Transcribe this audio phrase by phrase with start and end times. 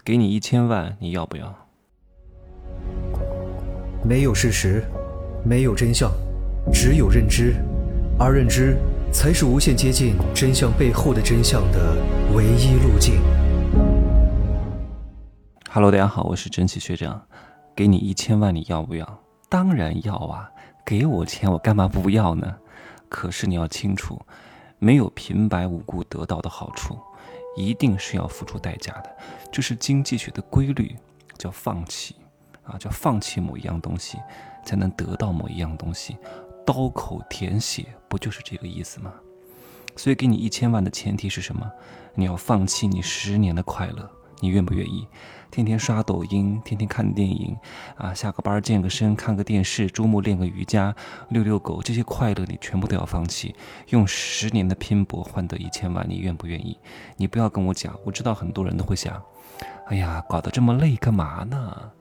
[0.00, 1.54] 给你一千万，你要不要？
[4.02, 4.82] 没有事实，
[5.44, 6.10] 没有真相，
[6.72, 7.54] 只有认知，
[8.18, 8.78] 而认知
[9.12, 11.96] 才是无限接近真相背后的真相的
[12.34, 13.20] 唯一路径。
[15.70, 17.20] Hello，大家好，我是真奇学长，
[17.76, 19.18] 给你一千万，你要不要？
[19.50, 20.50] 当然要啊！
[20.86, 22.56] 给我钱，我干嘛不要呢？
[23.10, 24.18] 可是你要清楚，
[24.78, 26.96] 没有平白无故得到的好处。
[27.54, 29.16] 一定是要付出代价的，
[29.50, 30.96] 这是经济学的规律，
[31.36, 32.16] 叫放弃
[32.64, 34.18] 啊，叫放弃某一样东西，
[34.64, 36.16] 才能得到某一样东西。
[36.64, 39.12] 刀口舔血，不就是这个意思吗？
[39.96, 41.70] 所以给你一千万的前提是什么？
[42.14, 44.10] 你要放弃你十年的快乐。
[44.42, 45.06] 你愿不愿意
[45.52, 47.56] 天天刷抖音，天天看电影
[47.96, 48.12] 啊？
[48.12, 50.92] 下个班健个身，看个电视，周末练个瑜伽，
[51.28, 53.54] 遛遛狗，这些快乐你全部都要放弃，
[53.90, 56.76] 用十年的拼搏换得一千万，你愿不愿意？
[57.16, 59.22] 你不要跟我讲，我知道很多人都会想，
[59.86, 61.92] 哎呀，搞得这么累干嘛呢？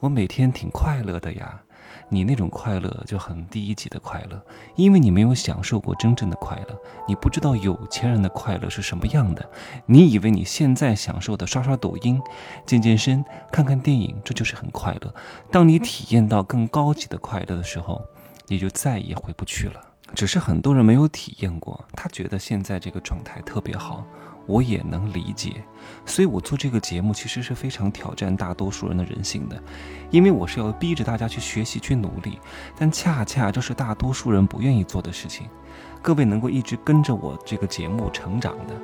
[0.00, 1.62] 我每天挺快乐的呀。
[2.08, 4.40] 你那种快乐就很低级的快乐，
[4.76, 9.48] 因为你没有享受过真正的快乐，你不知道有钱人的快乐是什么样的。
[9.86, 12.20] 你以为你现在享受的刷刷抖音、
[12.64, 15.14] 健健身、看看电影，这就是很快乐。
[15.50, 18.00] 当你体验到更高级的快乐的时候，
[18.46, 19.80] 你就再也回不去了。
[20.14, 24.06] 只是很多人没有体验过，他觉得现在这个状态特别好。
[24.46, 25.62] 我也能理解，
[26.04, 29.60] 所以我做这个节目其实是非常挑战大多数人的人性的，
[30.10, 32.38] 因为我是要逼着大家去学习、去努力，
[32.78, 35.48] 但恰恰这是大多数人不愿意做的事情。
[36.00, 38.74] 各位能够一直跟着我这个节目成长的。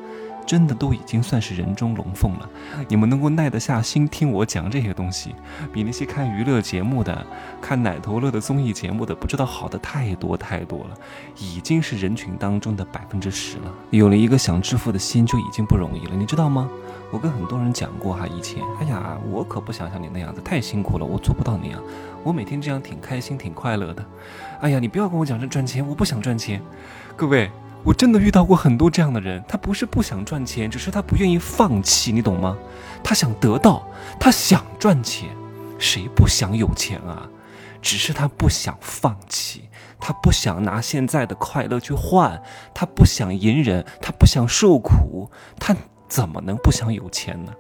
[0.47, 2.49] 真的都已经算是人中龙凤了，
[2.89, 5.35] 你们能够耐得下心听我讲这些东西，
[5.73, 7.27] 比那些看娱乐节目的、
[7.61, 10.97] 看奶头乐的综艺节目的不知道好的太多太多了，
[11.39, 13.73] 已经是人群当中的百分之十了。
[13.91, 16.69] 有了一个想致富的心就已经不容易了，你知道吗？
[17.11, 21.81] 我跟很多人讲过哈，以前，哎呀，我可不想像你那样子，太辛苦了，我做不到那样，
[22.23, 24.05] 我每天这样挺开心挺快乐的。
[24.61, 26.63] 哎呀，你不要跟我讲这赚钱，我不想赚钱，
[27.17, 27.51] 各位。
[27.85, 32.57] 我真的遇到过很多这样的人，他不是不想赚钱，只是他不愿意放弃，你懂吗？
[33.03, 33.87] 他想得到，
[34.21, 35.29] 他想赚钱，
[35.79, 37.29] 谁不想有钱啊？
[37.81, 42.41] 只是他不想放弃，他不想拿现在的快乐去换，
[42.73, 45.29] 他不想隐忍，他不想受苦，
[45.59, 45.75] 他
[46.13, 47.55] 怎么能不想有钱呢？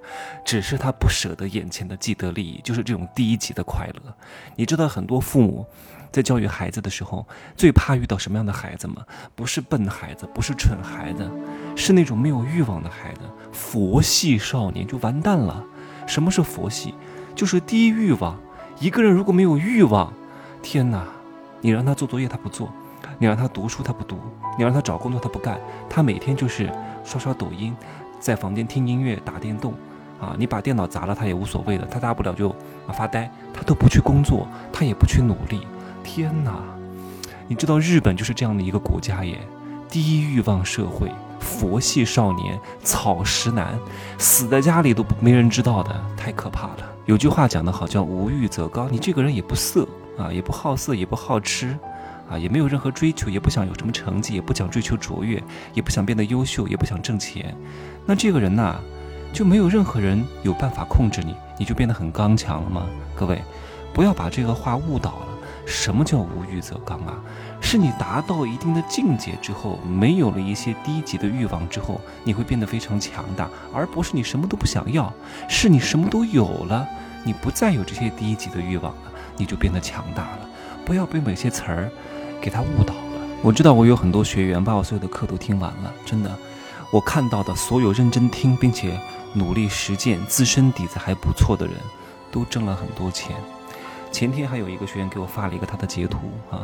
[0.44, 4.14] 只是他不舍得眼前的既得利益，就是这种低级的快乐。
[4.56, 5.66] 你知道很多父母。
[6.10, 7.26] 在教育孩子的时候，
[7.56, 8.96] 最怕遇到什么样的孩子吗？
[9.34, 11.26] 不是笨孩子，不是蠢孩子，
[11.74, 13.20] 是那种没有欲望的孩子，
[13.50, 15.64] 佛系少年就完蛋了。
[16.06, 16.94] 什么是佛系？
[17.34, 18.38] 就是低欲望。
[18.78, 20.12] 一个人如果没有欲望，
[20.62, 21.06] 天哪！
[21.62, 22.70] 你让他做作业他不做，
[23.18, 24.20] 你让他读书他不读，
[24.58, 25.58] 你让他找工作他不干，
[25.88, 26.70] 他每天就是
[27.02, 27.74] 刷刷抖音，
[28.22, 29.74] 在房间听音乐打电动，
[30.20, 32.50] 啊，你把电脑砸了他也无所谓的，他大不了就
[32.86, 35.66] 啊发呆，他都不去工作，他也不去努力。
[36.04, 36.62] 天哪，
[37.48, 39.40] 你知道日本就是这样的一个国家耶，
[39.88, 41.10] 低欲望社会，
[41.40, 43.76] 佛系少年，草食男，
[44.18, 46.88] 死在家里都没人知道的，太可怕了。
[47.06, 48.86] 有句话讲得好，叫无欲则刚。
[48.92, 49.84] 你这个人也不色
[50.16, 51.76] 啊，也不好色，也不好吃，
[52.30, 55.42] 啊，也没有任何追求，也不想有什么成绩，也不想追求卓越，
[55.74, 57.54] 也不想变得优秀，也不想挣钱。
[58.06, 58.80] 那这个人呐，
[59.32, 62.86] 就没有任何人有办法控制你，你就变得很刚强了吗？
[63.14, 63.40] 各位，
[63.92, 65.28] 不要把这个话误导了。
[65.64, 67.22] 什么叫无欲则刚啊？
[67.60, 75.12] 是你达到一定的境界之后，没有了一些低级的欲望之后，你会变得非常强大，而不是你什么都不想要，
[75.48, 76.84] 是你什么都有了，
[77.24, 80.48] 你不再有这些低级的欲望了，你就变得强大了。
[80.84, 81.88] 不要被某些词儿
[82.42, 83.00] 给他误导了。
[83.40, 86.36] 我知道我有很多学员把我所有的课都听完了，真的，
[86.90, 89.00] 我看到的所有认真听并且
[89.32, 91.76] 努力实践、自身底子还不错的人，
[92.30, 93.34] 都挣了很多钱。
[94.10, 96.18] 前天还有一个学员给我发了一个他的截图
[96.50, 96.60] 啊，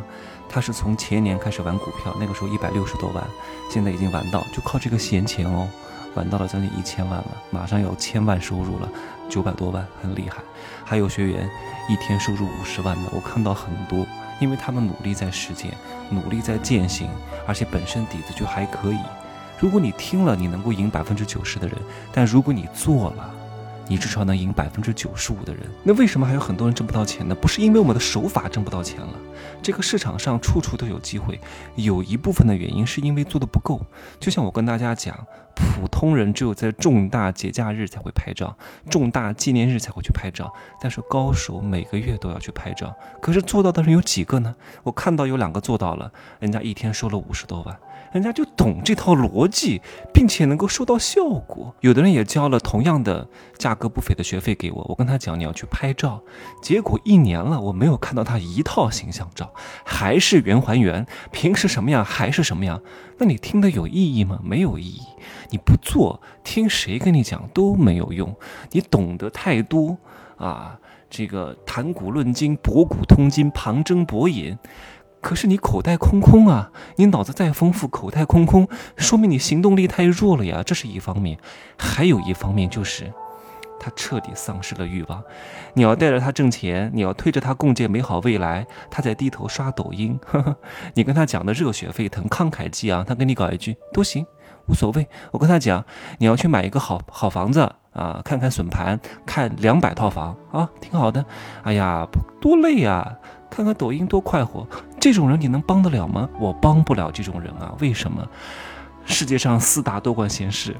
[0.47, 3.23] 他是从前年开始玩股票，那个时候一百六十多万，
[3.71, 5.67] 现在已经玩到就靠这个闲钱哦，
[6.13, 8.87] 玩到了将近一千万了，马上有千万收入了，
[9.27, 10.43] 九百多万很厉害。
[10.85, 11.49] 还有学员
[11.89, 14.05] 一天收入五十万的，我看到很多，
[14.39, 15.73] 因为他们努力在实践，
[16.09, 17.09] 努力在践行，
[17.47, 18.99] 而且本身底子就还可以。
[19.59, 21.77] 如果你听了，你能够赢百分之九十的人，
[22.11, 23.35] 但如果你做了。
[23.89, 27.33] 你至少能赢百分之九十五的人，那为什么还有很多人挣不到钱呢？
[27.33, 29.13] 不是因为我们的手法挣不到钱了，
[29.61, 31.39] 这个市场上处处都有机会，
[31.75, 33.81] 有一部分的原因是因为做的不够。
[34.19, 35.17] 就像我跟大家讲，
[35.55, 38.55] 普通人只有在重大节假日才会拍照，
[38.91, 42.95] 重大纪念日才会去拍照，但是高手每个月都要去拍照。
[43.19, 44.55] 可是做到的人有几个呢？
[44.83, 47.75] 我看到有两个做到了，人家一天收了五十多万，
[48.11, 49.81] 人家就懂这套逻辑，
[50.13, 51.75] 并且能够收到效果。
[51.81, 53.27] 有的人也交了同样的
[53.57, 56.21] 价格不菲的学费给我，我跟他讲你要去拍照，
[56.61, 59.53] 结果一年了我没有看到他一套形象照，
[59.85, 62.81] 还是圆还原，平时什么样还是什么样。
[63.17, 64.39] 那你听的有意义吗？
[64.43, 65.01] 没有意义。
[65.51, 68.35] 你不做，听谁跟你讲都没有用。
[68.71, 69.97] 你懂得太多
[70.37, 70.79] 啊，
[71.09, 74.57] 这个谈古论今，博古通今，旁征博引。
[75.21, 76.71] 可是你口袋空空啊！
[76.95, 80.63] 你脑子再丰富，口袋空空，说明你行动力太弱了呀。
[80.65, 81.37] 这是一方面，
[81.77, 83.11] 还有一方面就是，
[83.79, 85.21] 他彻底丧失了欲望。
[85.73, 90.17] 你要带着他挣钱，你要推着他共建美好未来，他在低头刷抖音。
[90.25, 90.55] 呵 呵
[90.93, 94.25] 你跟他讲的热血沸腾、慷慨激昂，他跟你搞一句都行，
[94.67, 95.05] 无所谓。
[95.31, 95.83] 我跟他讲，
[96.17, 101.25] 你要去买一个好好房子啊，看看笋盘，看两百套房啊，挺好的。
[101.63, 102.07] 哎呀，
[102.39, 103.15] 多累啊！
[103.51, 104.67] 看看抖音多快活，
[104.99, 106.29] 这种人你能帮得了吗？
[106.39, 107.73] 我帮不了这种人啊！
[107.79, 108.25] 为什么？
[109.05, 110.75] 世界上四大多管闲事：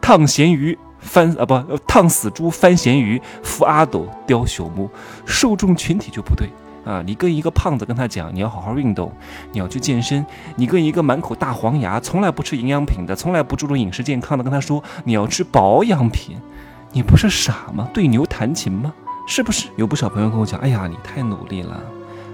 [0.00, 4.88] 烫咸鱼翻啊不烫死猪翻咸鱼扶阿斗雕朽木，
[5.26, 6.48] 受众群体就不对
[6.84, 7.02] 啊！
[7.04, 9.12] 你跟一个胖子跟他讲你要好好运动，
[9.52, 10.24] 你要去健身；
[10.56, 16.38] 你跟一个满口大黄牙、从来不吃营养品的、从来不注重饮食健康的跟他说你要吃保养品，
[16.92, 17.88] 你不是傻吗？
[17.92, 18.94] 对牛弹琴吗？
[19.26, 19.68] 是不是？
[19.76, 21.82] 有不少朋友跟我讲，哎呀，你太努力了。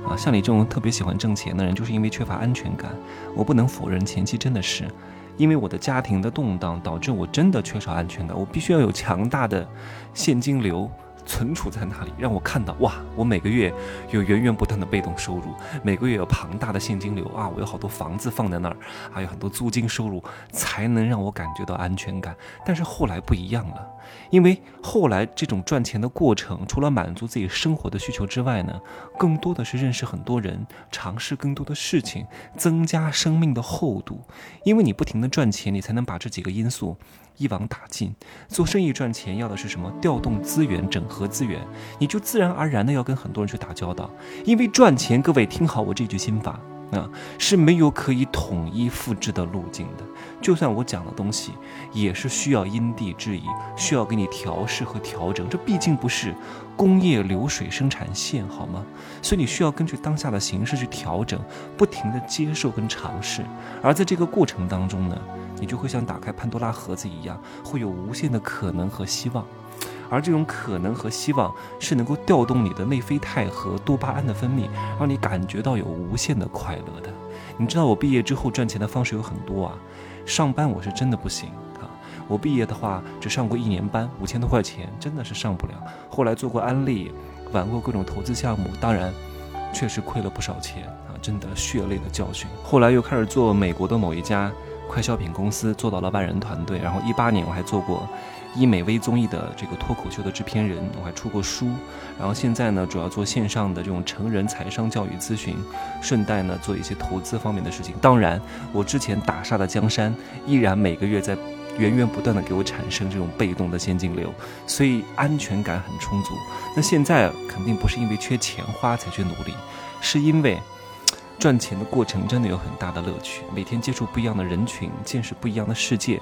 [0.09, 2.91] 啊，像你这种特别喜欢挣钱的人，就是因为缺乏安全感。
[3.35, 4.89] 我不能否认，前期真的是，
[5.37, 8.39] 因为我的家庭的动荡，导致我真的缺少安全感。
[8.39, 9.67] 我必须要有强大的
[10.15, 10.91] 现金流。
[11.31, 12.95] 存储在那里，让我看到哇！
[13.15, 13.73] 我每个月
[14.11, 17.49] 有源源不断的被动收入，每个月有庞大的现金流啊！
[17.49, 18.77] 我有好多房子放在那儿，
[19.13, 22.35] 还有很多租金收入，才能让我感觉到安全感。
[22.67, 23.89] 但是后来不一样了，
[24.31, 28.81] 因为后来这种赚钱的过程，除了满足自己生活的需求之外呢，
[29.17, 34.21] 更多的是认识很多人，尝试更多的事情，增加生命的厚度。
[34.65, 36.97] 因为你不停的赚钱，你才能把这几个因素。
[37.37, 38.15] 一网打尽，
[38.49, 39.91] 做生意赚钱要的是什么？
[40.03, 41.61] 调动资源，整合和资源，
[41.99, 44.11] 你就自然而然的要跟很多人去打交道。
[44.47, 46.59] 因为赚钱，各位听好我这句心法
[46.93, 47.09] 啊，
[47.39, 50.05] 是没有可以统一复制的路径的。
[50.41, 51.53] 就算我讲的东西，
[51.93, 53.43] 也是需要因地制宜，
[53.77, 55.47] 需要给你调试和调整。
[55.51, 56.35] 这毕竟不是
[56.75, 58.83] 工业流水生产线，好吗？
[59.21, 61.39] 所以你需要根据当下的形势去调整，
[61.77, 63.43] 不停的接受跟尝试。
[63.83, 65.17] 而在这个过程当中呢？
[65.61, 69.45] 你就会像打开潘多拉盒子一样，会有无限的可能和希望，
[70.11, 74.69] 而这种可能和希望是能够调动你的内啡肽和多巴胺的分泌，
[74.99, 77.09] 让你感觉到有无限的快乐的。
[77.57, 79.75] 你知道我毕业之后赚钱的方式有很多啊，
[80.27, 81.87] 上班我是真的不行啊，
[82.27, 85.75] 我毕业的话只上过一年班，五千多块钱真的是上不了。
[86.11, 87.13] 后来做过安利，
[87.53, 89.13] 玩过各种投资项目，当然
[89.73, 92.49] 确实亏了不少钱啊，真的血泪的教训。
[92.65, 94.51] 后来又开始做美国的某一家。
[94.91, 98.09] 快消品公司做到了万人团队，然后一八年我还做过
[98.57, 101.71] 医美微综艺的这个脱口秀的制片人，我还出过书，
[102.19, 105.55] 然后现在呢主要做线上的这种成人财商教育咨询，
[106.03, 107.95] 顺带呢做一些投资方面的事情。
[108.01, 108.43] 当然，
[108.73, 110.13] 我之前打下的江山
[110.45, 111.39] 依然每个月在
[111.79, 114.35] 源源不断的给我产生这种被动的现金流，
[114.67, 116.35] 所以安全感很充足。
[116.75, 119.55] 那现在肯定不是因为缺钱花才去努力，
[120.01, 120.59] 是因为。
[121.41, 126.21] 赚钱的过程真的有很大的乐趣，每天接触不一样的人群，见识不一样的世界，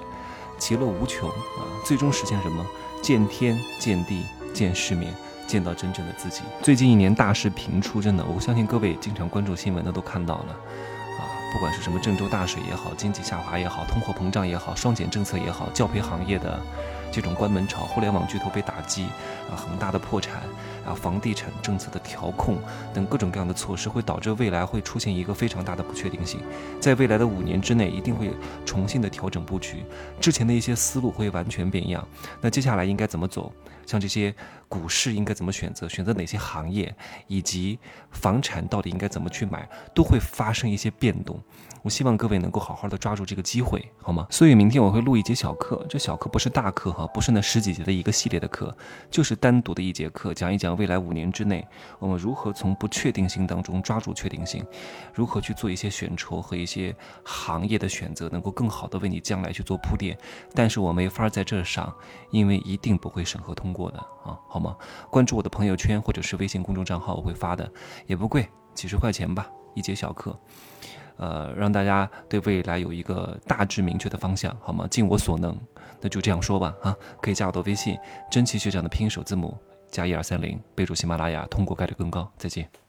[0.57, 1.67] 其乐无穷啊！
[1.85, 2.65] 最终实现什么？
[3.01, 4.23] 见天、见地、
[4.53, 5.13] 见世面，
[5.45, 6.43] 见到真正的自己。
[6.63, 10.53] 最近一年大势频出，真的，我相信各位经常关注新闻的都看到了
[11.19, 11.27] 啊！
[11.51, 16.57] 不管是什么郑州大水也好，经济下滑也好，通货膨胀也好，双减政策也好，教培行业的。
[17.11, 19.03] 这种关门潮，互联网巨头被打击，
[19.49, 20.43] 啊，恒大的破产，
[20.85, 22.57] 啊，房地产政策的调控
[22.93, 26.39] 等各种各样的措施，会导致未来会出现一个非常大的不确定性。
[26.79, 28.31] 在未来的五年之内，一定会
[28.65, 29.83] 重新的调整布局，
[30.19, 32.07] 之前的一些思路会完全变样。
[32.41, 33.51] 那接下来应该怎么走？
[33.85, 34.33] 像这些
[34.67, 35.89] 股市应该怎么选择？
[35.89, 36.95] 选择哪些行业？
[37.25, 37.79] 以及
[38.11, 39.67] 房产到底应该怎么去买？
[39.95, 41.39] 都会发生一些变动。
[41.81, 44.27] 我希望各位能够好好的抓住这个机会，好吗？
[44.29, 48.75] 所以明天我会录一节小课，这小课不是大课啊，不是那十几节的一个系列的课，
[49.09, 51.65] 就是单独的一节课，讲一讲未来五年之内
[51.97, 54.65] 我们如何从不确定性当中抓住确定性，
[55.13, 60.17] 如何去做一些选筹和一些行业的选择，能够更好的为你将来去做铺垫。
[60.53, 61.93] 但是我没法在这上，
[62.31, 64.75] 因为一定不会审核通过的啊，好吗？
[65.09, 67.71] 关注我的朋友圈或者是微信公众账号，我会发的，
[68.07, 70.37] 也不贵，几十块钱吧，一节小课。
[71.19, 74.87] 呃，让大家对未来有一个大致明确的方向，好吗？
[74.89, 75.55] 尽我所能，
[75.99, 76.73] 那就这样说吧。
[76.81, 77.97] 啊，可以加我的微信，
[78.31, 79.57] 真奇学长的拼音首字母
[79.91, 82.31] 加一二三零，备注喜马拉雅，通过概率更高。
[82.37, 82.79] 再见。